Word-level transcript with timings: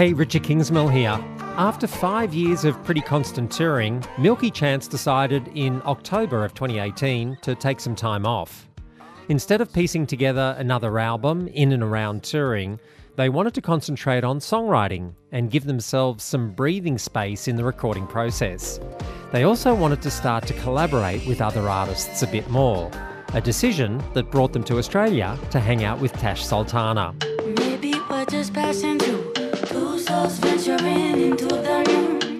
Hey, 0.00 0.14
Richard 0.14 0.44
Kingsmill 0.44 0.90
here. 0.90 1.22
After 1.58 1.86
five 1.86 2.32
years 2.32 2.64
of 2.64 2.82
pretty 2.84 3.02
constant 3.02 3.52
touring, 3.52 4.02
Milky 4.18 4.50
Chance 4.50 4.88
decided 4.88 5.48
in 5.48 5.82
October 5.84 6.42
of 6.42 6.54
2018 6.54 7.36
to 7.42 7.54
take 7.54 7.80
some 7.80 7.94
time 7.94 8.24
off. 8.24 8.66
Instead 9.28 9.60
of 9.60 9.70
piecing 9.70 10.06
together 10.06 10.56
another 10.56 10.98
album 10.98 11.48
in 11.48 11.72
and 11.72 11.82
around 11.82 12.22
touring, 12.22 12.80
they 13.16 13.28
wanted 13.28 13.52
to 13.52 13.60
concentrate 13.60 14.24
on 14.24 14.38
songwriting 14.38 15.12
and 15.32 15.50
give 15.50 15.64
themselves 15.64 16.24
some 16.24 16.52
breathing 16.52 16.96
space 16.96 17.46
in 17.46 17.56
the 17.56 17.64
recording 17.64 18.06
process. 18.06 18.80
They 19.32 19.42
also 19.42 19.74
wanted 19.74 20.00
to 20.00 20.10
start 20.10 20.46
to 20.46 20.54
collaborate 20.54 21.26
with 21.26 21.42
other 21.42 21.68
artists 21.68 22.22
a 22.22 22.26
bit 22.26 22.48
more, 22.48 22.90
a 23.34 23.40
decision 23.42 24.02
that 24.14 24.30
brought 24.30 24.54
them 24.54 24.64
to 24.64 24.78
Australia 24.78 25.38
to 25.50 25.60
hang 25.60 25.84
out 25.84 26.00
with 26.00 26.14
Tash 26.14 26.42
Sultana. 26.42 27.14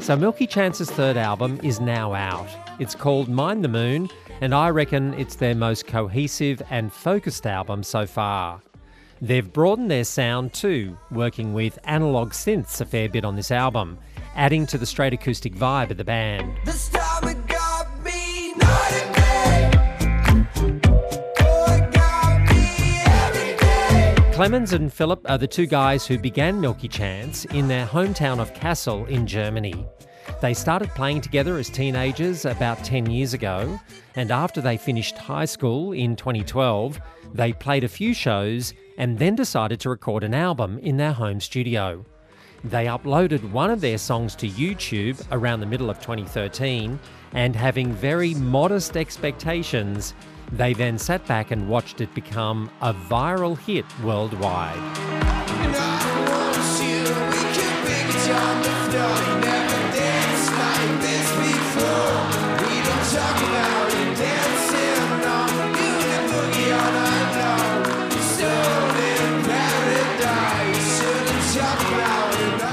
So 0.02 0.16
Milky 0.16 0.46
Chance's 0.46 0.90
third 0.90 1.16
album 1.16 1.58
is 1.62 1.80
now 1.80 2.12
out. 2.12 2.48
It's 2.78 2.94
called 2.94 3.28
Mind 3.28 3.64
the 3.64 3.68
Moon, 3.68 4.10
and 4.42 4.54
I 4.54 4.68
reckon 4.68 5.14
it's 5.14 5.36
their 5.36 5.54
most 5.54 5.86
cohesive 5.86 6.60
and 6.68 6.92
focused 6.92 7.46
album 7.46 7.82
so 7.82 8.06
far. 8.06 8.60
They've 9.22 9.50
broadened 9.50 9.90
their 9.90 10.04
sound 10.04 10.52
too, 10.52 10.96
working 11.10 11.54
with 11.54 11.78
analog 11.84 12.32
synths 12.32 12.80
a 12.80 12.84
fair 12.84 13.08
bit 13.08 13.24
on 13.24 13.36
this 13.36 13.50
album, 13.50 13.98
adding 14.34 14.66
to 14.66 14.78
the 14.78 14.86
straight 14.86 15.14
acoustic 15.14 15.54
vibe 15.54 15.90
of 15.90 15.96
the 15.96 16.04
band. 16.04 16.54
Clemens 24.40 24.72
and 24.72 24.90
Philip 24.90 25.20
are 25.28 25.36
the 25.36 25.46
two 25.46 25.66
guys 25.66 26.06
who 26.06 26.16
began 26.16 26.62
Milky 26.62 26.88
Chance 26.88 27.44
in 27.44 27.68
their 27.68 27.84
hometown 27.84 28.38
of 28.38 28.54
Kassel 28.54 29.06
in 29.06 29.26
Germany. 29.26 29.86
They 30.40 30.54
started 30.54 30.88
playing 30.94 31.20
together 31.20 31.58
as 31.58 31.68
teenagers 31.68 32.46
about 32.46 32.82
10 32.82 33.10
years 33.10 33.34
ago, 33.34 33.78
and 34.16 34.30
after 34.30 34.62
they 34.62 34.78
finished 34.78 35.18
high 35.18 35.44
school 35.44 35.92
in 35.92 36.16
2012, 36.16 36.98
they 37.34 37.52
played 37.52 37.84
a 37.84 37.88
few 37.88 38.14
shows 38.14 38.72
and 38.96 39.18
then 39.18 39.34
decided 39.34 39.78
to 39.80 39.90
record 39.90 40.24
an 40.24 40.32
album 40.32 40.78
in 40.78 40.96
their 40.96 41.12
home 41.12 41.38
studio. 41.38 42.02
They 42.64 42.86
uploaded 42.86 43.50
one 43.50 43.68
of 43.68 43.82
their 43.82 43.98
songs 43.98 44.34
to 44.36 44.48
YouTube 44.48 45.22
around 45.32 45.60
the 45.60 45.66
middle 45.66 45.90
of 45.90 45.98
2013, 45.98 46.98
and 47.32 47.54
having 47.54 47.92
very 47.92 48.34
modest 48.34 48.96
expectations, 48.96 50.14
they 50.52 50.72
then 50.72 50.98
sat 50.98 51.26
back 51.26 51.50
and 51.50 51.68
watched 51.68 52.00
it 52.00 52.12
become 52.14 52.70
a 52.80 52.92
viral 52.92 53.58
hit 53.58 53.84
worldwide. 54.02 54.78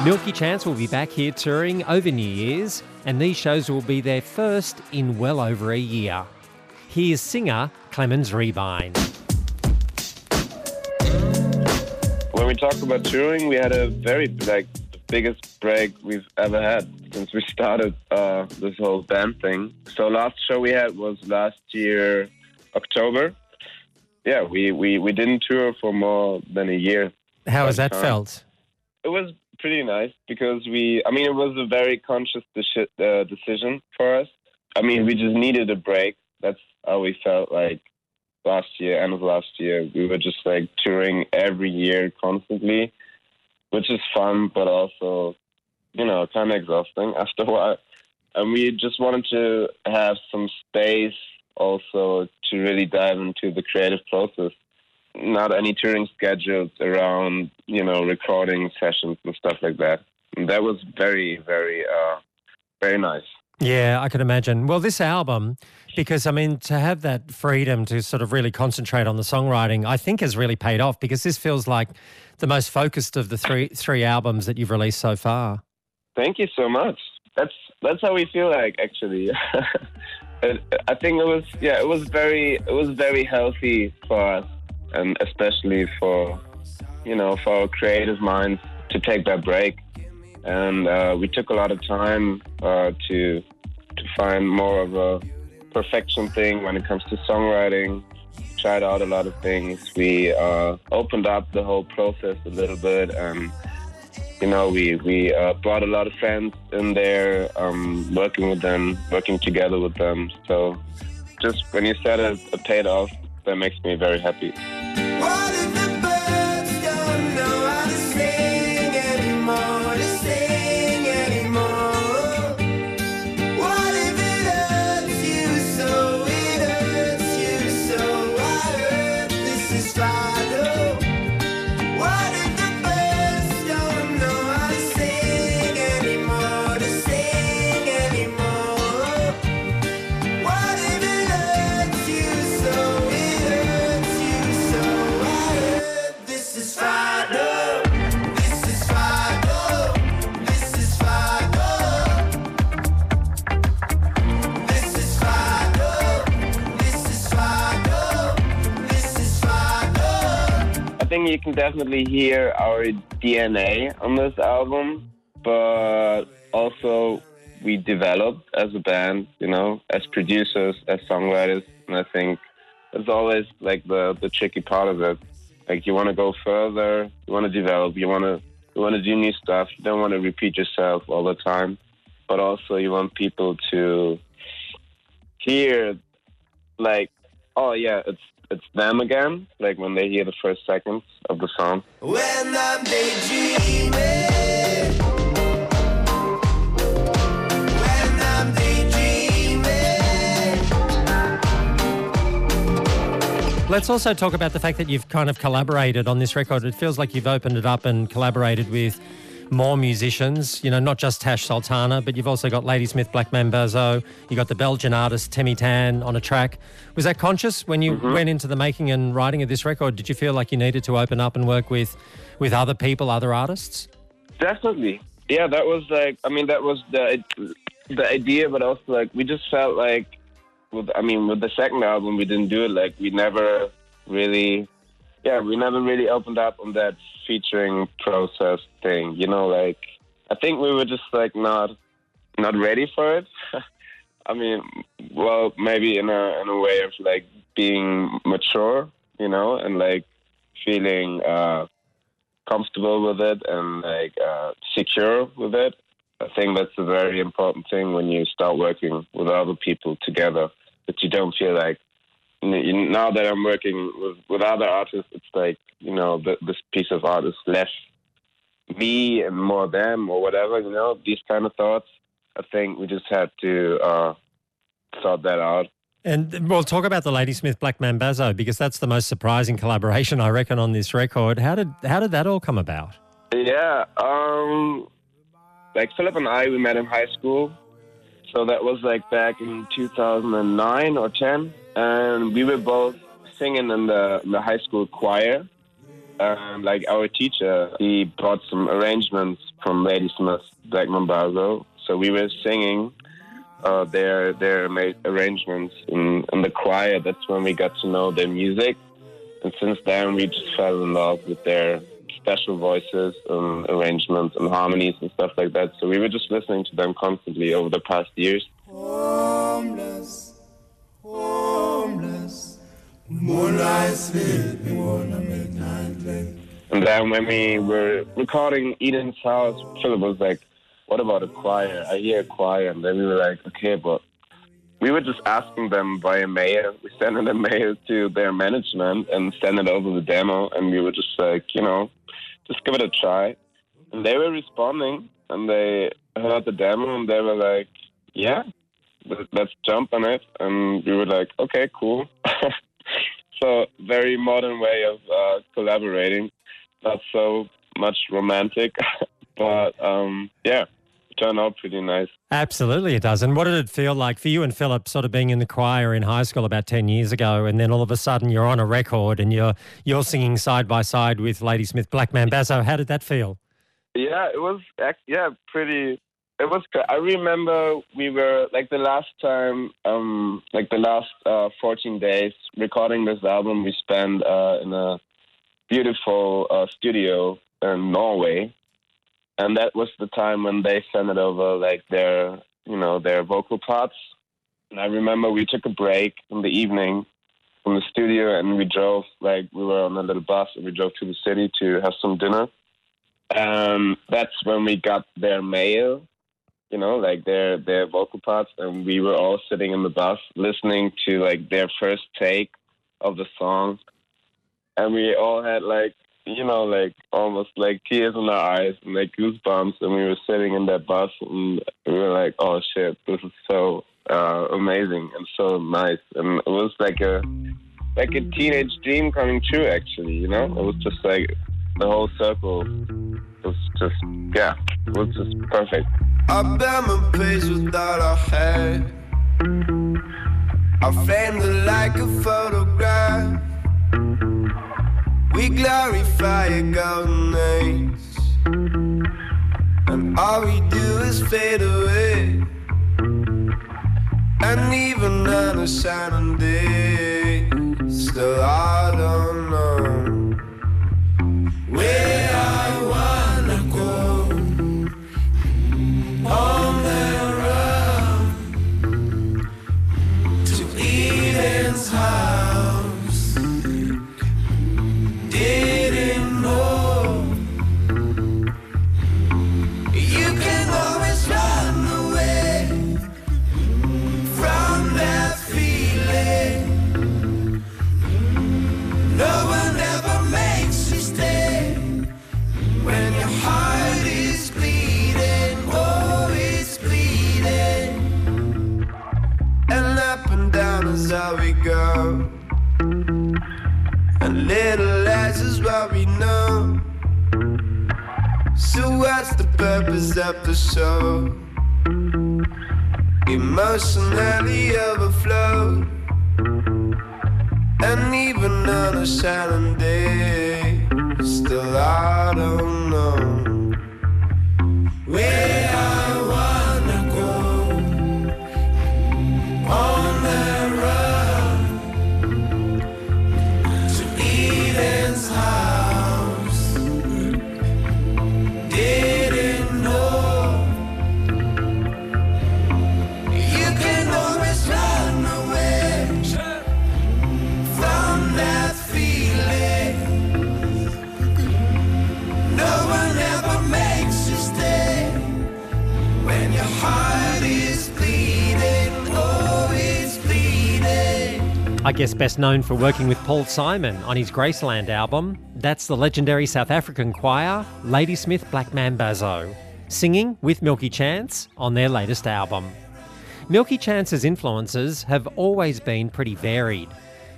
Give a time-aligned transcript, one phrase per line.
[0.08, 4.00] Milky Chance will be back here touring over New Year's, and these shows will be
[4.00, 6.24] their first in well over a year.
[6.88, 8.96] Here's singer Clemens Rehbein.
[12.32, 16.62] when we talk about touring, we had a very like the biggest break we've ever
[16.62, 19.74] had since we started uh, this whole band thing.
[19.94, 22.30] So last show we had was last year
[22.78, 23.36] October.
[24.24, 27.12] Yeah, we, we, we didn't tour for more than a year.
[27.46, 28.02] How has that Time.
[28.02, 28.46] felt?
[29.04, 33.24] It was pretty nice because we, I mean, it was a very conscious deci- uh,
[33.24, 34.28] decision for us.
[34.76, 36.16] I mean, we just needed a break.
[36.42, 37.82] That's how we felt like
[38.46, 39.90] last year, end of last year.
[39.94, 42.94] We were just like touring every year constantly,
[43.72, 45.36] which is fun, but also,
[45.94, 47.78] you know, kind of exhausting after a while.
[48.36, 51.14] And we just wanted to have some space
[51.56, 54.52] also to really dive into the creative process
[55.22, 60.02] not any touring schedules around you know recording sessions and stuff like that.
[60.36, 62.20] And that was very very uh,
[62.82, 63.24] very nice.
[63.60, 64.68] Yeah, I can imagine.
[64.68, 65.58] Well, this album,
[65.96, 69.84] because I mean, to have that freedom to sort of really concentrate on the songwriting,
[69.84, 71.90] I think has really paid off because this feels like
[72.38, 75.64] the most focused of the three three albums that you've released so far.
[76.16, 77.00] Thank you so much.
[77.36, 79.32] That's that's how we feel like actually.
[80.44, 84.46] I think it was yeah it was very it was very healthy for us
[84.94, 86.40] and especially for
[87.06, 89.80] you know for our creative minds to take that break
[90.44, 93.42] and uh, we took a lot of time uh, to
[93.98, 95.20] to find more of a
[95.74, 98.04] perfection thing when it comes to songwriting
[98.58, 102.78] tried out a lot of things we uh, opened up the whole process a little
[102.78, 103.52] bit and
[104.42, 108.62] you know, we we uh, brought a lot of friends in there, um, working with
[108.62, 110.30] them, working together with them.
[110.48, 110.78] So,
[111.42, 113.12] just when you said it, it paid off.
[113.48, 114.52] That makes me very happy.
[161.48, 162.84] Can definitely hear our
[163.24, 165.10] DNA on this album,
[165.46, 167.24] but also
[167.64, 172.38] we developed as a band, you know, as producers, as songwriters, and I think
[172.92, 175.18] it's always like the the tricky part of it.
[175.70, 178.42] Like you want to go further, you want to develop, you want to
[178.76, 179.70] you want to do new stuff.
[179.78, 181.78] You don't want to repeat yourself all the time,
[182.28, 184.20] but also you want people to
[185.38, 185.98] hear,
[186.78, 187.10] like,
[187.56, 191.50] oh yeah, it's it's them again, like when they hear the first seconds of the
[191.58, 191.84] song.
[192.00, 194.28] When I'm daydreaming.
[203.70, 206.64] Let's also talk about the fact that you've kind of collaborated on this record.
[206.64, 208.98] It feels like you've opened it up and collaborated with
[209.52, 214.04] more musicians, you know, not just Tash Sultana, but you've also got Ladysmith Black Mambazo,
[214.30, 216.60] you got the Belgian artist Témé Tan on a track.
[216.96, 218.14] Was that conscious when you mm-hmm.
[218.14, 219.96] went into the making and writing of this record?
[219.96, 221.96] Did you feel like you needed to open up and work with,
[222.40, 223.88] with other people, other artists?
[224.40, 225.02] Definitely.
[225.30, 227.24] Yeah, that was like I mean that was the
[227.90, 230.18] the idea, but also like we just felt like
[230.72, 233.70] with I mean with the second album we didn't do it like we never
[234.08, 234.68] really
[235.24, 236.96] yeah we never really opened up on that
[237.28, 239.16] featuring process thing.
[239.16, 239.78] You know, like
[240.32, 241.72] I think we were just like not
[242.38, 243.28] not ready for it.
[244.26, 244.62] I mean,
[245.14, 247.26] well, maybe in a in a way of like
[247.56, 250.06] being mature, you know, and like
[250.66, 251.68] feeling uh,
[252.50, 255.76] comfortable with it and like uh, secure with it.
[256.20, 260.50] I think that's a very important thing when you start working with other people together.
[260.88, 261.80] That you don't feel like
[262.42, 266.92] now that I'm working with, with other artists, it's like you know th this piece
[266.92, 267.70] of art is less
[268.78, 270.60] me and more them or whatever.
[270.60, 271.88] You know these kind of thoughts.
[272.38, 274.14] I think we just had to uh,
[275.02, 275.68] sort that out.
[276.06, 280.30] And we'll talk about the Ladysmith Black Mambazo because that's the most surprising collaboration I
[280.30, 281.40] reckon on this record.
[281.40, 282.96] How did how did that all come about?
[283.34, 284.88] Yeah, um,
[285.76, 287.52] like Philip and I, we met in high school.
[288.34, 291.54] So that was like back in 2009 or 10.
[291.76, 292.96] And we were both
[293.38, 295.48] singing in the, the high school choir.
[296.20, 301.66] And like our teacher, he brought some arrangements from Ladysmith Black Mambazo.
[301.86, 302.92] So we were singing
[303.64, 304.66] uh, their their
[305.06, 307.00] arrangements in, in the choir.
[307.00, 308.78] That's when we got to know their music.
[309.44, 311.82] And since then, we just fell in love with their
[312.16, 315.74] special voices and arrangements and harmonies and stuff like that.
[315.80, 318.48] So we were just listening to them constantly over the past years.
[318.68, 320.34] Homeless,
[321.04, 322.60] homeless.
[323.10, 326.36] Moonlight sleeping on a midnight lake.
[326.72, 330.42] And then when we were recording Eden's house, Philip was like,
[330.88, 331.86] "What about a choir?
[331.90, 334.02] I hear a choir." And then we were like, "Okay, but."
[334.80, 336.76] We were just asking them via mail.
[336.84, 340.70] We sent in a mail to their management and sent it over the demo, and
[340.72, 341.90] we were just like, you know,
[342.48, 343.36] just give it a try.
[343.92, 347.68] And they were responding, and they heard the demo, and they were like,
[348.14, 348.44] "Yeah,
[349.06, 352.08] let- let's jump on it." And we were like, "Okay, cool."
[353.42, 356.32] so very modern way of uh, collaborating,
[356.84, 357.48] not so
[357.78, 358.76] much romantic,
[359.38, 360.66] but um, yeah,
[361.18, 362.08] turned out pretty nice.
[362.32, 363.24] Absolutely, it does.
[363.24, 365.46] And what did it feel like for you and Philip, sort of being in the
[365.46, 368.46] choir in high school about ten years ago, and then all of a sudden you're
[368.46, 369.54] on a record and you're
[369.84, 372.64] you're singing side by side with Ladysmith Black Mambazo?
[372.64, 373.38] How did that feel?
[373.96, 374.62] Yeah, it was
[375.08, 376.00] yeah pretty.
[376.40, 376.62] It was.
[376.88, 382.34] I remember we were like the last time, um, like the last uh, 14 days
[382.58, 383.64] recording this album.
[383.64, 385.00] We spent uh, in a
[385.68, 388.54] beautiful uh, studio in Norway,
[389.38, 393.24] and that was the time when they sent it over like their you know their
[393.24, 393.96] vocal parts.
[394.72, 397.06] And I remember we took a break in the evening
[397.64, 400.72] from the studio, and we drove like we were on a little bus, and we
[400.72, 402.48] drove to the city to have some dinner.
[403.36, 406.08] Um, that's when we got their mail,
[406.70, 410.20] you know, like their their vocal parts, and we were all sitting in the bus
[410.36, 412.52] listening to like their first take
[413.00, 413.80] of the song,
[414.76, 415.94] and we all had like
[416.28, 420.18] you know like almost like tears in our eyes and like goosebumps, and we were
[420.30, 425.10] sitting in that bus, and we were like, oh shit, this is so uh, amazing
[425.16, 427.22] and so nice, and it was like a
[427.96, 431.28] like a teenage dream coming true, actually, you know, it was just like
[431.80, 432.64] the whole circle
[433.44, 433.96] was just
[434.36, 434.56] yeah,
[434.86, 435.88] it was just perfect.
[436.30, 438.94] I bear my place without a head.
[440.82, 443.47] I framed it like a photograph.
[445.38, 448.08] We glorify a golden age.
[449.88, 452.42] And all we do is fade away.
[454.42, 457.48] And even on a shining day,
[457.88, 459.77] still I don't know
[505.92, 506.80] we know.
[508.56, 511.34] So what's the purpose of the show?
[513.28, 515.86] Emotionally overflow,
[517.84, 520.88] and even on a shining day,
[521.22, 523.18] still I don't know
[525.06, 525.67] where
[561.98, 566.46] guess best known for working with Paul Simon on his Graceland album, that's the legendary
[566.46, 569.56] South African choir Ladysmith Black Mambazo,
[569.88, 572.70] singing with Milky Chance on their latest album.
[573.50, 576.90] Milky Chance's influences have always been pretty varied.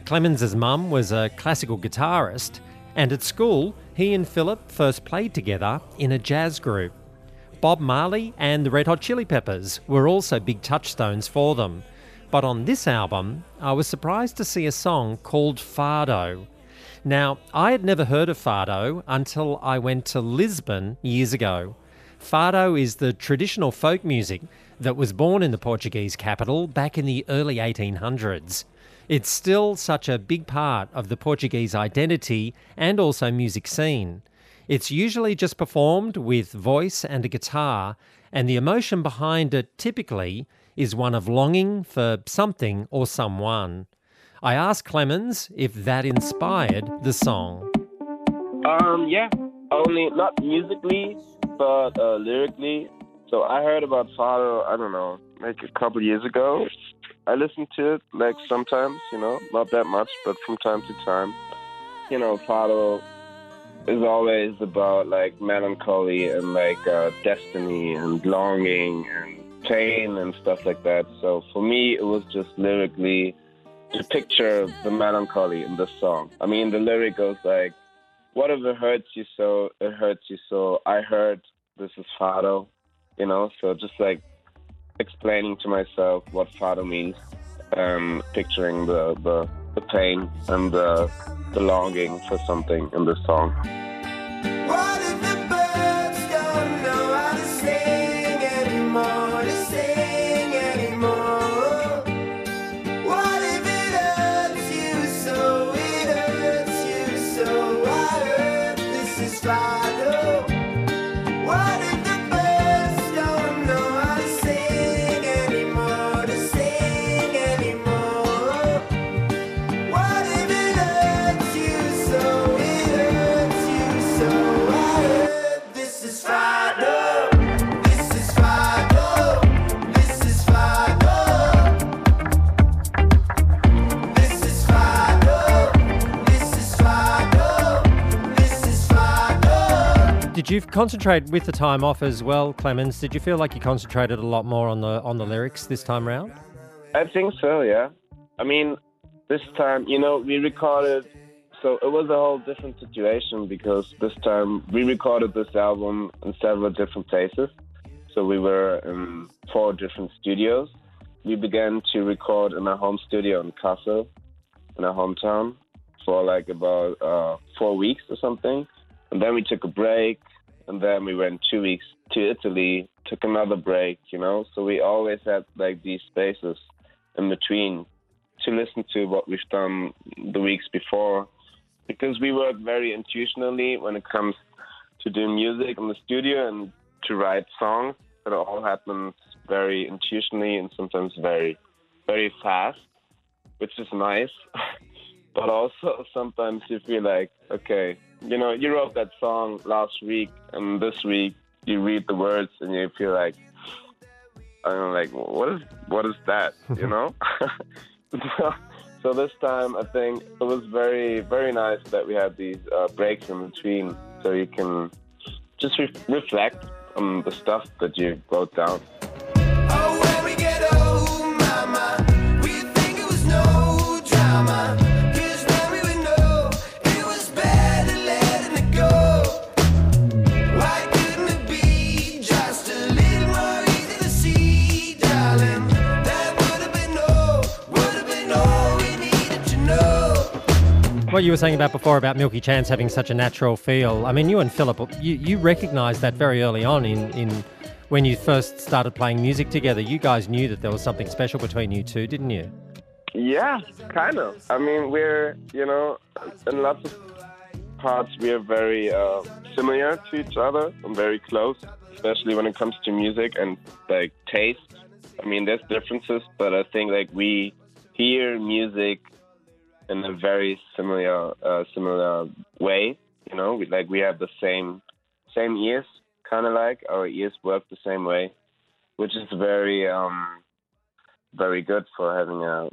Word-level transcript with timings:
Clemens's 0.04 0.58
mum 0.58 0.92
was 0.92 1.14
a 1.14 1.30
classical 1.38 1.78
guitarist, 1.78 2.60
and 2.98 3.14
at 3.14 3.24
school, 3.24 3.74
he 3.94 4.14
and 4.14 4.28
Philip 4.28 4.70
first 4.70 5.06
played 5.06 5.34
together 5.34 5.80
in 6.00 6.12
a 6.12 6.20
jazz 6.20 6.60
group. 6.60 6.92
Bob 7.62 7.80
Marley 7.80 8.34
and 8.38 8.66
the 8.66 8.72
Red 8.72 8.88
Hot 8.88 9.00
Chili 9.00 9.24
Peppers 9.24 9.80
were 9.88 10.10
also 10.10 10.38
big 10.38 10.62
touchstones 10.62 11.30
for 11.30 11.56
them. 11.56 11.82
But 12.32 12.44
on 12.44 12.66
this 12.66 12.88
album, 12.88 13.44
I 13.60 13.72
was 13.74 13.88
surprised 13.88 14.38
to 14.38 14.46
see 14.46 14.68
a 14.68 14.72
song 14.72 15.18
called 15.18 15.58
Fado. 15.58 16.46
Now, 17.04 17.40
I 17.56 17.72
had 17.72 17.84
never 17.84 18.06
heard 18.06 18.30
of 18.30 18.38
Fado 18.38 19.02
until 19.08 19.60
I 19.64 19.80
went 19.80 20.06
to 20.08 20.22
Lisbon 20.22 20.98
years 21.02 21.34
ago. 21.34 21.76
Fado 22.20 22.80
is 22.80 22.98
the 22.98 23.14
traditional 23.14 23.72
folk 23.72 24.06
music 24.06 24.42
that 24.80 24.96
was 24.96 25.12
born 25.12 25.42
in 25.42 25.50
the 25.50 25.58
Portuguese 25.58 26.16
capital 26.16 26.68
back 26.68 27.00
in 27.00 27.08
the 27.08 27.26
early 27.30 27.56
1800s. 27.56 28.66
It's 29.08 29.30
still 29.30 29.76
such 29.76 30.08
a 30.08 30.20
big 30.20 30.46
part 30.46 30.88
of 30.94 31.08
the 31.08 31.18
Portuguese 31.18 31.74
identity 31.74 32.54
and 32.78 33.00
also 33.00 33.32
music 33.32 33.66
scene. 33.66 34.22
It's 34.68 34.92
usually 34.92 35.34
just 35.34 35.58
performed 35.58 36.16
with 36.16 36.52
voice 36.52 37.04
and 37.04 37.26
a 37.26 37.28
guitar, 37.28 37.98
and 38.32 38.48
the 38.48 38.56
emotion 38.56 39.02
behind 39.02 39.56
it 39.56 39.76
typically 39.80 40.46
is 40.80 40.96
one 40.96 41.14
of 41.14 41.28
longing 41.28 41.84
for 41.84 42.18
something 42.26 42.88
or 42.90 43.06
someone. 43.06 43.86
I 44.42 44.54
asked 44.54 44.86
Clemens 44.86 45.52
if 45.54 45.74
that 45.74 46.06
inspired 46.06 46.90
the 47.04 47.12
song. 47.12 47.70
Um, 48.66 49.10
yeah, 49.10 49.28
only 49.72 50.10
not 50.12 50.42
musically, 50.42 51.18
but 51.58 52.00
uh, 52.00 52.16
lyrically. 52.16 52.88
So 53.30 53.44
I 53.44 53.62
heard 53.62 53.84
about 53.84 54.08
Fado, 54.18 54.66
I 54.66 54.78
don't 54.78 54.94
know, 54.94 55.20
like 55.42 55.58
a 55.64 55.80
couple 55.80 56.02
years 56.02 56.24
ago. 56.24 56.66
I 57.28 57.36
listened 57.36 57.68
to 57.76 57.96
it 57.96 58.02
like 58.14 58.36
sometimes, 58.48 59.02
you 59.12 59.20
know, 59.20 59.38
not 59.52 59.70
that 59.72 59.86
much, 59.86 60.10
but 60.24 60.38
from 60.46 60.56
time 60.58 60.82
to 60.84 60.94
time. 61.04 61.34
You 62.10 62.20
know, 62.20 62.38
Fado 62.38 63.04
is 63.86 64.02
always 64.02 64.56
about 64.62 65.08
like 65.08 65.42
melancholy 65.42 66.30
and 66.30 66.54
like 66.54 66.88
uh, 66.88 67.12
destiny 67.26 67.96
and 67.96 68.26
longing 68.26 69.06
and 69.10 69.39
pain 69.64 70.18
and 70.18 70.34
stuff 70.42 70.66
like 70.66 70.84
that. 70.84 71.06
So 71.22 71.44
for 71.54 71.62
me, 71.62 71.96
it 71.96 72.06
was 72.06 72.24
just 72.32 72.50
lyrically 72.58 73.36
to 73.94 74.04
picture 74.04 74.68
the 74.84 74.92
melancholy 74.92 75.64
in 75.64 75.78
the 75.78 75.88
song. 76.00 76.32
I 76.42 76.46
mean, 76.46 76.72
the 76.72 76.80
lyric 76.80 77.18
goes 77.18 77.38
like, 77.44 77.74
"Whatever 78.34 78.74
hurts 78.74 79.10
you 79.16 79.26
so, 79.36 79.70
it 79.80 79.94
hurts 79.94 80.30
you 80.30 80.38
so." 80.50 80.82
I 80.86 81.02
heard 81.02 81.42
this 81.78 81.92
is 81.98 82.06
Fado, 82.20 82.68
you 83.18 83.26
know. 83.26 83.50
So 83.60 83.74
just 83.74 84.00
like 84.00 84.22
explaining 85.00 85.58
to 85.58 85.68
myself 85.68 86.24
what 86.32 86.48
Fado 86.60 86.88
means, 86.88 87.16
um, 87.76 88.22
picturing 88.34 88.86
the, 88.86 89.16
the 89.24 89.50
the 89.76 89.82
pain 89.82 90.30
and 90.48 90.72
the 90.72 91.10
the 91.54 91.60
longing 91.60 92.20
for 92.28 92.38
something 92.46 92.90
in 92.94 93.06
the 93.06 93.16
song. 93.26 93.54
Concentrate 140.80 141.26
with 141.26 141.44
the 141.44 141.52
time 141.52 141.84
off 141.84 142.02
as 142.02 142.24
well, 142.24 142.54
Clemens? 142.54 143.02
Did 143.02 143.14
you 143.14 143.20
feel 143.20 143.38
like 143.38 143.54
you 143.54 143.60
concentrated 143.60 144.18
a 144.18 144.26
lot 144.26 144.46
more 144.46 144.70
on 144.70 144.80
the 144.80 145.02
on 145.02 145.18
the 145.18 145.26
lyrics 145.26 145.68
this 145.68 145.84
time 145.84 146.08
round? 146.08 146.32
I 146.96 147.04
think 147.04 147.34
so, 147.42 147.60
yeah. 147.60 147.90
I 148.40 148.46
mean, 148.46 148.78
this 149.28 149.42
time, 149.58 149.84
you 149.90 150.00
know, 150.00 150.20
we 150.20 150.38
recorded, 150.38 151.04
so 151.62 151.80
it 151.82 151.92
was 151.92 152.06
a 152.10 152.16
whole 152.16 152.40
different 152.40 152.80
situation 152.80 153.46
because 153.46 153.94
this 154.00 154.14
time 154.24 154.66
we 154.72 154.86
recorded 154.86 155.34
this 155.34 155.54
album 155.54 156.12
in 156.26 156.34
several 156.42 156.70
different 156.70 157.10
places. 157.10 157.50
So 158.14 158.24
we 158.24 158.40
were 158.40 158.78
in 158.86 159.28
four 159.52 159.74
different 159.74 160.12
studios. 160.22 160.70
We 161.26 161.36
began 161.36 161.82
to 161.92 162.04
record 162.04 162.54
in 162.54 162.70
our 162.70 162.78
home 162.78 163.00
studio 163.06 163.42
in 163.42 163.52
Kassel, 163.62 164.08
in 164.78 164.86
our 164.86 164.96
hometown, 164.96 165.56
for 166.06 166.24
like 166.24 166.48
about 166.48 167.02
uh, 167.02 167.36
four 167.58 167.76
weeks 167.76 168.04
or 168.10 168.16
something. 168.16 168.66
And 169.12 169.22
then 169.22 169.34
we 169.34 169.44
took 169.44 169.66
a 169.66 169.68
break, 169.68 170.22
and 170.70 170.82
then 170.82 171.04
we 171.04 171.16
went 171.16 171.42
two 171.52 171.62
weeks 171.62 171.86
to 172.12 172.32
Italy, 172.32 172.90
took 173.08 173.24
another 173.24 173.56
break, 173.56 174.00
you 174.12 174.20
know. 174.20 174.46
So 174.56 174.64
we 174.64 174.80
always 174.80 175.20
had 175.26 175.44
like 175.58 175.84
these 175.84 176.00
spaces 176.12 176.58
in 177.18 177.30
between 177.30 177.86
to 178.46 178.52
listen 178.52 178.86
to 178.94 179.06
what 179.06 179.28
we've 179.28 179.40
done 179.52 179.92
the 180.32 180.40
weeks 180.40 180.66
before 180.72 181.28
because 181.88 182.20
we 182.22 182.32
work 182.32 182.56
very 182.64 182.96
intuitionally 182.96 183.82
when 183.82 183.96
it 183.96 184.04
comes 184.10 184.36
to 185.02 185.10
do 185.10 185.28
music 185.28 185.78
in 185.78 185.88
the 185.88 185.96
studio 186.06 186.48
and 186.48 186.72
to 187.06 187.16
write 187.16 187.46
songs. 187.58 187.96
It 188.26 188.32
all 188.32 188.64
happens 188.64 189.16
very 189.48 189.90
intuitionally 189.92 190.60
and 190.60 190.70
sometimes 190.78 191.14
very, 191.20 191.58
very 192.06 192.32
fast, 192.44 192.78
which 193.58 193.72
is 193.80 193.88
nice. 193.92 194.30
but 195.34 195.50
also 195.50 196.06
sometimes 196.14 196.62
you 196.70 196.80
feel 196.86 197.04
like, 197.04 197.32
okay, 197.50 197.98
you 198.22 198.38
know, 198.38 198.52
you 198.52 198.74
wrote 198.74 198.94
that 198.96 199.12
song 199.20 199.60
last 199.66 200.02
week 200.02 200.30
and 200.54 200.82
this 200.82 201.04
week 201.04 201.36
you 201.66 201.82
read 201.82 202.06
the 202.08 202.16
words 202.16 202.52
and 202.62 202.74
you 202.74 202.90
feel 202.98 203.14
like, 203.14 203.36
I 204.66 204.70
don't 204.70 204.80
know, 204.80 204.92
like 204.92 205.10
what 205.12 205.50
is 205.50 205.62
what 205.88 206.06
is 206.06 206.16
that? 206.26 206.54
You 206.76 206.88
know. 206.88 207.16
so 209.02 209.14
this 209.14 209.32
time, 209.40 209.76
I 209.76 209.84
think 209.84 210.24
it 210.24 210.44
was 210.44 210.66
very 210.66 211.22
very 211.22 211.52
nice 211.52 211.80
that 211.92 212.08
we 212.08 212.16
had 212.16 212.36
these 212.38 212.60
uh, 212.76 212.88
breaks 212.90 213.30
in 213.30 213.48
between, 213.50 213.96
so 214.24 214.32
you 214.32 214.48
can 214.48 214.92
just 215.58 215.78
re- 215.78 215.94
reflect 216.08 216.66
on 216.96 217.22
the 217.24 217.32
stuff 217.32 217.70
that 217.80 217.98
you 217.98 218.22
wrote 218.32 218.54
down. 218.56 218.82
What 241.20 241.26
you 241.26 241.32
were 241.32 241.38
saying 241.38 241.56
about 241.56 241.74
before 241.74 241.98
about 241.98 242.16
Milky 242.16 242.40
Chance 242.40 242.70
having 242.70 242.88
such 242.88 243.10
a 243.10 243.14
natural 243.14 243.58
feel. 243.58 244.06
I 244.06 244.14
mean, 244.14 244.30
you 244.30 244.40
and 244.40 244.50
Philip, 244.50 244.80
you, 245.02 245.16
you 245.16 245.38
recognised 245.38 246.00
that 246.00 246.14
very 246.14 246.42
early 246.42 246.64
on 246.64 246.86
in, 246.86 247.12
in 247.12 247.44
when 247.90 248.06
you 248.06 248.16
first 248.16 248.62
started 248.62 248.96
playing 248.96 249.22
music 249.22 249.50
together. 249.50 249.82
You 249.82 250.00
guys 250.00 250.30
knew 250.30 250.48
that 250.48 250.62
there 250.62 250.72
was 250.72 250.82
something 250.82 251.10
special 251.10 251.38
between 251.38 251.74
you 251.74 251.84
two, 251.84 252.08
didn't 252.08 252.30
you? 252.30 252.50
Yeah, 253.14 253.60
kind 253.90 254.18
of. 254.18 254.42
I 254.50 254.60
mean, 254.60 254.92
we're 254.92 255.36
you 255.52 255.66
know, 255.66 255.98
in 256.48 256.62
lots 256.62 256.86
of 256.86 256.98
parts 257.80 258.12
we're 258.22 258.40
very 258.40 258.90
uh, 258.90 259.22
similar 259.58 259.98
to 260.12 260.22
each 260.22 260.38
other 260.38 260.74
and 260.86 260.96
very 260.96 261.20
close, 261.20 261.58
especially 261.96 262.34
when 262.34 262.46
it 262.46 262.56
comes 262.56 262.76
to 262.86 262.94
music 262.94 263.34
and 263.38 263.58
like 263.90 264.14
taste. 264.32 264.74
I 265.22 265.26
mean, 265.26 265.44
there's 265.44 265.60
differences, 265.68 266.22
but 266.38 266.54
I 266.54 266.64
think 266.64 266.92
like 266.92 267.10
we 267.12 267.54
hear 267.92 268.40
music 268.40 269.02
in 269.90 270.06
a 270.06 270.16
very 270.16 270.60
similar 270.78 271.34
uh, 271.44 271.64
similar 271.74 272.28
way. 272.60 272.98
You 273.30 273.38
know, 273.38 273.56
we, 273.56 273.66
like 273.66 273.90
we 273.90 274.00
have 274.00 274.20
the 274.20 274.28
same 274.42 274.82
same 275.36 275.58
ears, 275.58 275.86
kind 276.30 276.46
of 276.46 276.54
like 276.54 276.84
our 276.90 277.08
ears 277.08 277.34
work 277.44 277.64
the 277.70 277.78
same 277.86 278.06
way, 278.06 278.32
which 278.96 279.12
is 279.16 279.28
very 279.38 279.90
um 279.90 280.42
very 281.34 281.62
good 281.62 281.86
for 281.98 282.18
having 282.18 282.42
a 282.42 282.70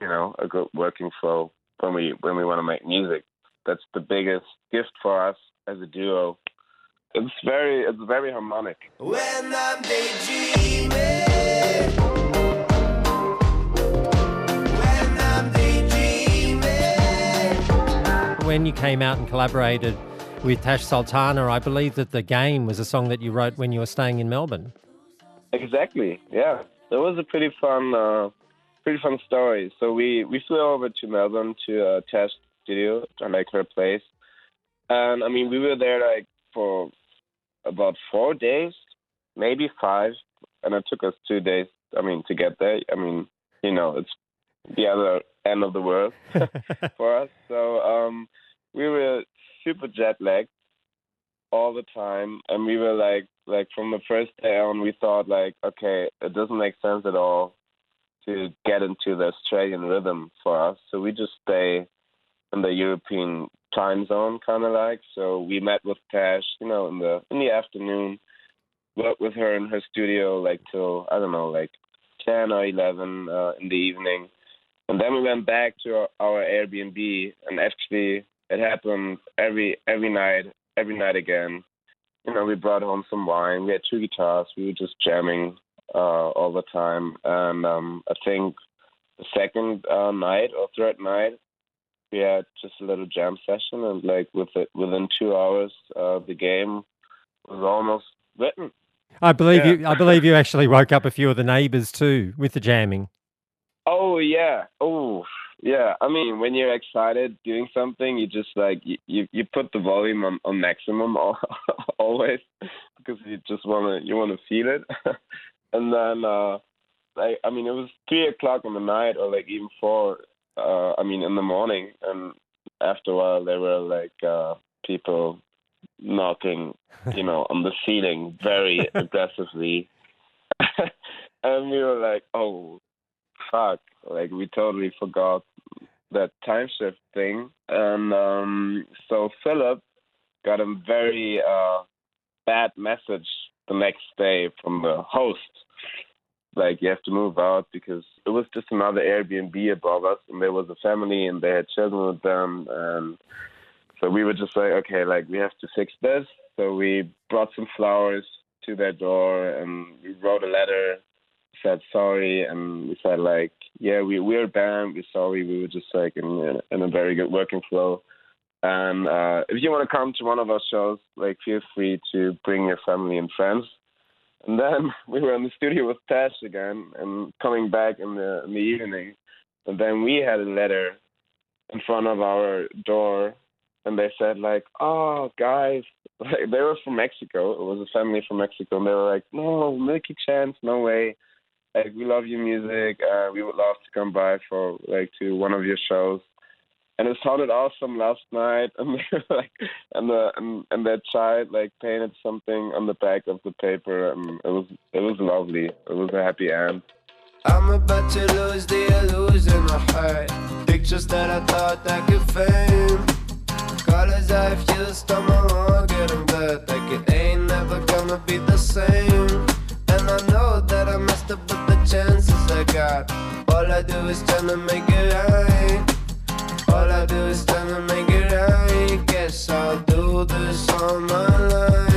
you 0.00 0.08
know 0.08 0.34
a 0.38 0.46
good 0.46 0.68
working 0.74 1.10
flow 1.20 1.52
when 1.80 1.94
we 1.94 2.14
when 2.20 2.36
we 2.36 2.44
want 2.44 2.58
to 2.58 2.62
make 2.62 2.86
music. 2.86 3.24
That's 3.66 3.82
the 3.94 4.00
biggest 4.00 4.46
gift 4.72 4.92
for 5.02 5.28
us 5.28 5.36
as 5.66 5.78
a 5.80 5.86
duo. 5.86 6.38
It's 7.14 7.32
very 7.44 7.82
it's 7.82 7.98
very 8.06 8.30
harmonic. 8.30 8.78
When 8.98 9.54
I'm 9.54 9.82
daydreaming. 9.82 11.17
When 18.48 18.64
you 18.64 18.72
came 18.72 19.02
out 19.02 19.18
and 19.18 19.28
collaborated 19.28 19.94
with 20.42 20.62
Tash 20.62 20.82
Sultana, 20.82 21.50
I 21.50 21.58
believe 21.58 21.96
that 21.96 22.12
the 22.12 22.22
game 22.22 22.64
was 22.64 22.78
a 22.78 22.84
song 22.86 23.10
that 23.10 23.20
you 23.20 23.30
wrote 23.30 23.58
when 23.58 23.72
you 23.72 23.80
were 23.80 23.84
staying 23.84 24.20
in 24.20 24.30
Melbourne. 24.30 24.72
Exactly. 25.52 26.18
Yeah, 26.32 26.62
it 26.90 26.96
was 26.96 27.18
a 27.18 27.24
pretty 27.24 27.50
fun, 27.60 27.94
uh, 27.94 28.30
pretty 28.84 29.00
fun 29.02 29.18
story. 29.26 29.70
So 29.78 29.92
we 29.92 30.24
we 30.24 30.42
flew 30.48 30.60
over 30.60 30.88
to 30.88 31.06
Melbourne 31.06 31.56
to 31.66 31.86
uh, 31.86 32.00
Tash's 32.10 32.32
studio, 32.64 33.04
to 33.18 33.28
like 33.28 33.48
her 33.52 33.64
place, 33.64 34.00
and 34.88 35.22
I 35.22 35.28
mean 35.28 35.50
we 35.50 35.58
were 35.58 35.76
there 35.76 36.00
like 36.00 36.26
for 36.54 36.90
about 37.66 37.96
four 38.10 38.32
days, 38.32 38.72
maybe 39.36 39.70
five, 39.78 40.12
and 40.62 40.72
it 40.72 40.84
took 40.88 41.04
us 41.04 41.12
two 41.28 41.40
days. 41.40 41.66
I 41.94 42.00
mean 42.00 42.22
to 42.28 42.34
get 42.34 42.58
there. 42.58 42.80
I 42.90 42.94
mean 42.94 43.28
you 43.62 43.74
know 43.74 43.98
it's 43.98 44.14
the 44.74 44.86
other 44.86 45.20
end 45.48 45.64
of 45.64 45.72
the 45.72 45.82
world 45.82 46.12
for 46.96 47.18
us. 47.18 47.28
So 47.48 47.80
um, 47.80 48.28
we 48.74 48.88
were 48.88 49.22
super 49.64 49.88
jet 49.88 50.16
lagged 50.20 50.48
all 51.50 51.72
the 51.72 51.84
time, 51.94 52.40
and 52.48 52.66
we 52.66 52.76
were 52.76 52.94
like, 52.94 53.26
like 53.46 53.68
from 53.74 53.90
the 53.90 54.00
first 54.06 54.30
day 54.42 54.58
on, 54.58 54.80
we 54.80 54.92
thought 55.00 55.28
like, 55.28 55.54
okay, 55.64 56.08
it 56.20 56.34
doesn't 56.34 56.58
make 56.58 56.74
sense 56.82 57.04
at 57.06 57.16
all 57.16 57.54
to 58.26 58.50
get 58.66 58.82
into 58.82 59.16
the 59.16 59.32
Australian 59.32 59.82
rhythm 59.82 60.30
for 60.42 60.60
us. 60.70 60.76
So 60.90 61.00
we 61.00 61.12
just 61.12 61.32
stay 61.42 61.86
in 62.52 62.62
the 62.62 62.68
European 62.68 63.48
time 63.74 64.06
zone, 64.06 64.38
kind 64.44 64.64
of 64.64 64.72
like. 64.72 65.00
So 65.14 65.42
we 65.42 65.60
met 65.60 65.84
with 65.84 65.98
Tash, 66.10 66.44
you 66.60 66.68
know, 66.68 66.88
in 66.88 66.98
the 66.98 67.20
in 67.30 67.38
the 67.38 67.50
afternoon. 67.50 68.18
Worked 68.96 69.20
with 69.20 69.34
her 69.34 69.54
in 69.54 69.68
her 69.68 69.80
studio 69.90 70.40
like 70.40 70.60
till 70.72 71.06
I 71.10 71.18
don't 71.18 71.32
know, 71.32 71.48
like 71.48 71.70
ten 72.24 72.52
or 72.52 72.66
eleven 72.66 73.28
uh, 73.28 73.52
in 73.60 73.68
the 73.68 73.76
evening, 73.76 74.28
and 74.98 75.04
then 75.04 75.14
we 75.14 75.22
went 75.28 75.46
back 75.46 75.74
to 75.84 75.94
our, 75.94 76.08
our 76.18 76.44
Airbnb, 76.44 77.32
and 77.48 77.60
actually 77.60 78.24
it 78.50 78.58
happened 78.58 79.18
every 79.38 79.76
every 79.86 80.08
night, 80.12 80.46
every 80.76 80.98
night 80.98 81.14
again. 81.16 81.62
You 82.26 82.34
know, 82.34 82.44
we 82.44 82.56
brought 82.56 82.82
home 82.82 83.04
some 83.08 83.24
wine. 83.26 83.64
We 83.64 83.72
had 83.72 83.82
two 83.88 84.00
guitars. 84.00 84.46
We 84.56 84.66
were 84.66 84.72
just 84.72 84.96
jamming 85.04 85.56
uh, 85.94 86.30
all 86.30 86.52
the 86.52 86.62
time, 86.72 87.16
and 87.24 87.64
um, 87.64 88.02
I 88.10 88.14
think 88.24 88.56
the 89.18 89.24
second 89.36 89.84
uh, 89.90 90.10
night 90.10 90.50
or 90.58 90.68
third 90.76 90.96
night, 91.00 91.38
we 92.10 92.18
had 92.18 92.44
just 92.60 92.74
a 92.80 92.84
little 92.84 93.06
jam 93.06 93.36
session, 93.46 93.84
and 93.84 94.02
like 94.02 94.28
with 94.34 94.48
it, 94.56 94.68
within 94.74 95.08
two 95.18 95.34
hours, 95.36 95.72
uh, 95.94 96.18
the 96.26 96.34
game 96.34 96.82
was 97.48 97.62
almost 97.62 98.06
written. 98.36 98.72
I 99.22 99.32
believe 99.32 99.64
Yeah. 99.64 99.72
you. 99.72 99.86
I 99.86 99.94
believe 99.94 100.24
you 100.24 100.34
actually 100.34 100.66
woke 100.66 100.90
up 100.92 101.04
a 101.04 101.10
few 101.10 101.30
of 101.30 101.36
the 101.36 101.44
neighbours 101.44 101.92
too 101.92 102.34
with 102.36 102.52
the 102.52 102.60
jamming. 102.60 103.08
Oh 103.90 104.18
yeah. 104.18 104.64
Oh 104.82 105.24
yeah. 105.62 105.94
I 106.02 106.08
mean, 106.08 106.38
when 106.40 106.54
you're 106.54 106.74
excited 106.74 107.38
doing 107.42 107.68
something, 107.72 108.18
you 108.18 108.26
just 108.26 108.50
like 108.54 108.82
you 108.84 109.26
you, 109.32 109.44
put 109.46 109.72
the 109.72 109.78
volume 109.78 110.24
on, 110.26 110.38
on 110.44 110.60
maximum 110.60 111.16
al- 111.16 111.40
always 111.98 112.40
because 112.98 113.18
you 113.24 113.38
just 113.48 113.64
wanna 113.64 114.00
you 114.04 114.14
wanna 114.14 114.36
feel 114.46 114.68
it. 114.68 114.82
and 115.72 115.90
then 115.90 116.22
uh 116.22 116.58
like 117.16 117.38
I 117.42 117.48
mean, 117.50 117.66
it 117.66 117.70
was 117.72 117.88
three 118.10 118.28
o'clock 118.28 118.62
in 118.66 118.74
the 118.74 118.80
night 118.80 119.16
or 119.16 119.32
like 119.32 119.48
even 119.48 119.68
four. 119.80 120.18
Uh, 120.58 120.92
I 120.98 121.04
mean, 121.04 121.22
in 121.22 121.36
the 121.36 121.42
morning, 121.42 121.92
and 122.02 122.32
after 122.82 123.12
a 123.12 123.16
while, 123.16 123.44
there 123.44 123.60
were 123.60 123.78
like 123.78 124.12
uh 124.22 124.54
people 124.84 125.40
knocking, 125.98 126.74
you 127.14 127.22
know, 127.22 127.46
on 127.48 127.62
the 127.62 127.72
ceiling 127.86 128.38
very 128.42 128.86
aggressively. 128.94 129.88
and 131.42 131.70
we 131.70 131.78
were 131.78 131.98
like, 131.98 132.24
oh, 132.34 132.80
fuck. 133.50 133.80
Like, 134.08 134.30
we 134.30 134.48
totally 134.54 134.92
forgot 134.98 135.44
that 136.10 136.30
time 136.44 136.68
shift 136.78 136.98
thing. 137.14 137.50
And 137.68 138.12
um, 138.12 138.86
so 139.08 139.28
Philip 139.44 139.82
got 140.44 140.60
a 140.60 140.74
very 140.86 141.40
uh, 141.46 141.82
bad 142.46 142.70
message 142.76 143.28
the 143.68 143.74
next 143.74 144.04
day 144.16 144.48
from 144.62 144.82
the 144.82 145.02
host. 145.02 145.40
Like, 146.56 146.80
you 146.80 146.88
have 146.88 147.02
to 147.02 147.10
move 147.10 147.38
out 147.38 147.66
because 147.72 148.04
it 148.26 148.30
was 148.30 148.46
just 148.54 148.66
another 148.70 149.00
Airbnb 149.00 149.72
above 149.72 150.04
us, 150.04 150.18
and 150.28 150.40
there 150.40 150.52
was 150.52 150.68
a 150.70 150.76
family, 150.76 151.26
and 151.26 151.40
they 151.40 151.50
had 151.50 151.68
children 151.68 152.06
with 152.06 152.22
them. 152.22 152.66
And 152.70 153.18
so 154.00 154.08
we 154.08 154.24
were 154.24 154.32
just 154.32 154.56
like, 154.56 154.72
okay, 154.72 155.04
like, 155.04 155.28
we 155.28 155.38
have 155.38 155.56
to 155.60 155.68
fix 155.76 155.92
this. 156.00 156.26
So 156.56 156.74
we 156.74 157.10
brought 157.30 157.50
some 157.54 157.68
flowers 157.76 158.24
to 158.64 158.74
their 158.74 158.92
door, 158.92 159.50
and 159.50 159.86
we 160.02 160.14
wrote 160.14 160.42
a 160.42 160.46
letter 160.46 160.96
said 161.62 161.80
sorry 161.92 162.44
and 162.44 162.88
we 162.88 162.96
said 163.02 163.18
like 163.18 163.52
yeah 163.78 164.02
we 164.02 164.18
we're 164.20 164.46
banned, 164.46 164.94
we're 164.94 165.02
sorry 165.12 165.46
we 165.46 165.62
were 165.62 165.68
just 165.68 165.86
like 165.94 166.16
in 166.16 166.60
in 166.70 166.82
a 166.82 166.88
very 166.88 167.14
good 167.14 167.30
working 167.30 167.60
flow 167.68 168.02
and 168.62 169.06
uh 169.06 169.44
if 169.48 169.62
you 169.62 169.70
want 169.70 169.88
to 169.88 169.96
come 169.96 170.12
to 170.16 170.24
one 170.24 170.38
of 170.38 170.50
our 170.50 170.60
shows 170.70 170.98
like 171.16 171.36
feel 171.44 171.60
free 171.74 172.00
to 172.12 172.36
bring 172.44 172.66
your 172.66 172.78
family 172.84 173.18
and 173.18 173.30
friends 173.36 173.64
and 174.46 174.58
then 174.58 174.92
we 175.06 175.20
were 175.20 175.34
in 175.34 175.44
the 175.44 175.50
studio 175.56 175.86
with 175.86 175.96
Tash 176.08 176.32
again 176.44 176.90
and 176.98 177.32
coming 177.40 177.70
back 177.70 177.98
in 177.98 178.14
the 178.14 178.42
in 178.44 178.52
the 178.52 178.58
evening 178.58 179.14
and 179.66 179.78
then 179.78 180.02
we 180.02 180.16
had 180.16 180.40
a 180.40 180.44
letter 180.44 180.96
in 181.72 181.80
front 181.86 182.06
of 182.06 182.20
our 182.20 182.66
door 182.84 183.34
and 183.84 183.98
they 183.98 184.10
said 184.18 184.38
like 184.38 184.64
oh 184.80 185.30
guys 185.38 185.82
like 186.20 186.50
they 186.50 186.60
were 186.60 186.76
from 186.82 186.96
Mexico 186.96 187.52
it 187.52 187.60
was 187.60 187.86
a 187.86 187.98
family 187.98 188.24
from 188.26 188.38
Mexico 188.38 188.78
and 188.78 188.86
they 188.86 188.90
were 188.90 189.10
like 189.12 189.24
no 189.32 189.76
Milky 189.76 190.16
Chance 190.26 190.56
no 190.62 190.80
way 190.80 191.16
like 191.74 191.92
we 191.96 192.04
love 192.04 192.26
your 192.26 192.42
music. 192.42 193.00
Uh, 193.02 193.30
we 193.32 193.42
would 193.42 193.56
love 193.56 193.76
to 193.84 193.90
come 193.92 194.12
by 194.12 194.38
for 194.48 194.78
like 194.86 195.10
to 195.20 195.36
one 195.36 195.52
of 195.52 195.64
your 195.64 195.78
shows. 195.88 196.20
And 196.98 197.06
it 197.06 197.16
sounded 197.22 197.48
awesome 197.48 197.96
last 197.96 198.22
night, 198.32 198.70
and 198.78 198.98
like, 199.30 199.52
and 199.94 200.10
the 200.10 200.32
and, 200.36 200.64
and 200.72 200.84
their 200.84 201.00
child 201.12 201.48
like 201.52 201.72
painted 201.80 202.10
something 202.22 202.72
on 202.74 202.86
the 202.86 202.94
back 202.94 203.22
of 203.28 203.38
the 203.44 203.52
paper, 203.52 204.10
and 204.10 204.40
it 204.44 204.48
was 204.48 204.66
it 204.92 205.00
was 205.00 205.16
lovely. 205.20 205.66
It 205.66 205.94
was 205.94 206.10
a 206.12 206.22
happy 206.22 206.50
end. 206.50 206.82
I'm 207.44 207.70
about 207.70 208.10
to 208.12 208.26
lose 208.34 208.66
the 208.66 208.86
illusion 208.98 209.62
of 209.70 209.82
heart. 209.90 210.66
Pictures 210.66 211.06
that 211.06 211.30
I 211.30 211.46
thought 211.46 211.88
I 211.88 212.00
could 212.06 212.32
fame. 212.32 213.06
Colors 213.86 214.30
I've 214.32 214.58
used 214.76 215.10
on 215.12 215.24
my 215.26 215.36
own, 215.52 215.86
getting 215.86 216.26
back. 216.26 216.68
Like 216.68 216.92
it 216.92 217.12
ain't 217.12 217.46
never 217.46 217.78
gonna 217.86 218.18
be 218.26 218.38
the 218.38 218.56
same. 218.56 219.27
Chances 221.88 222.50
I 222.50 222.64
got. 222.64 223.10
All 223.48 223.72
I 223.72 223.82
do 223.82 223.96
is 224.08 224.22
tryna 224.24 224.58
make 224.66 224.88
it 224.88 225.14
right. 225.14 225.82
All 226.68 226.90
I 226.90 227.06
do 227.06 227.16
is 227.26 227.44
tryna 227.46 227.86
make 227.88 228.10
it 228.10 228.30
right. 228.30 229.06
Guess 229.06 229.48
I'll 229.48 229.78
do 229.80 230.24
this 230.26 230.68
all 230.70 231.00
my 231.00 231.48
life. 231.48 231.87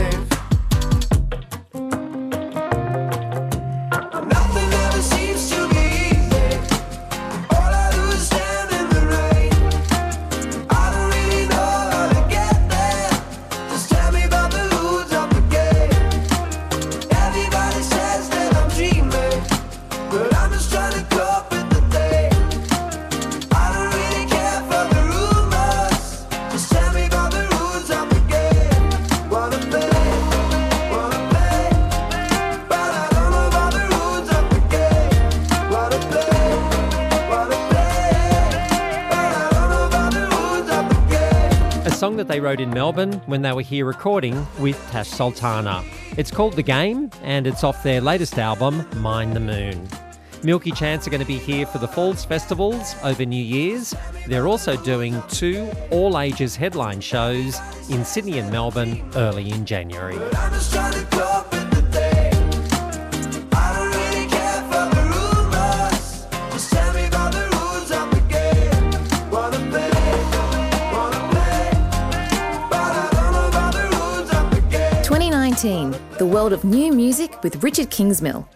Song 42.02 42.18
that 42.18 42.28
they 42.28 42.40
wrote 42.40 42.60
in 42.60 42.72
Melbourne 42.72 43.14
when 43.28 43.44
they 43.44 43.52
were 43.52 43.62
here 43.62 43.86
recording 43.86 44.48
with 44.58 44.76
Tash 44.90 45.10
Sultana. 45.10 45.84
It's 46.18 46.32
called 46.32 46.54
The 46.54 46.64
Game 46.64 47.12
and 47.22 47.46
it's 47.46 47.64
off 47.64 47.84
their 47.84 48.02
latest 48.02 48.40
album, 48.40 48.84
Mind 48.96 49.36
the 49.36 49.40
Moon. 49.40 49.88
Milky 50.42 50.72
Chance 50.72 51.06
are 51.06 51.12
going 51.12 51.22
to 51.22 51.28
be 51.28 51.38
here 51.38 51.68
for 51.68 51.78
the 51.78 51.88
Falls 51.88 52.26
Festivals 52.26 52.96
over 53.04 53.24
New 53.24 53.44
Year's. 53.44 53.94
They're 54.26 54.48
also 54.48 54.76
doing 54.78 55.22
two 55.30 55.70
all 55.92 56.18
ages 56.18 56.56
headline 56.56 57.02
shows 57.02 57.60
in 57.92 58.04
Sydney 58.04 58.40
and 58.40 58.52
Melbourne 58.52 59.08
early 59.16 59.52
in 59.52 59.64
January. 59.64 60.18
2019, 75.62 76.18
the 76.18 76.26
world 76.26 76.54
of 76.54 76.64
new 76.64 76.92
music 76.92 77.44
with 77.44 77.64
Richard 77.64 77.92
Kingsmill. 77.92 78.48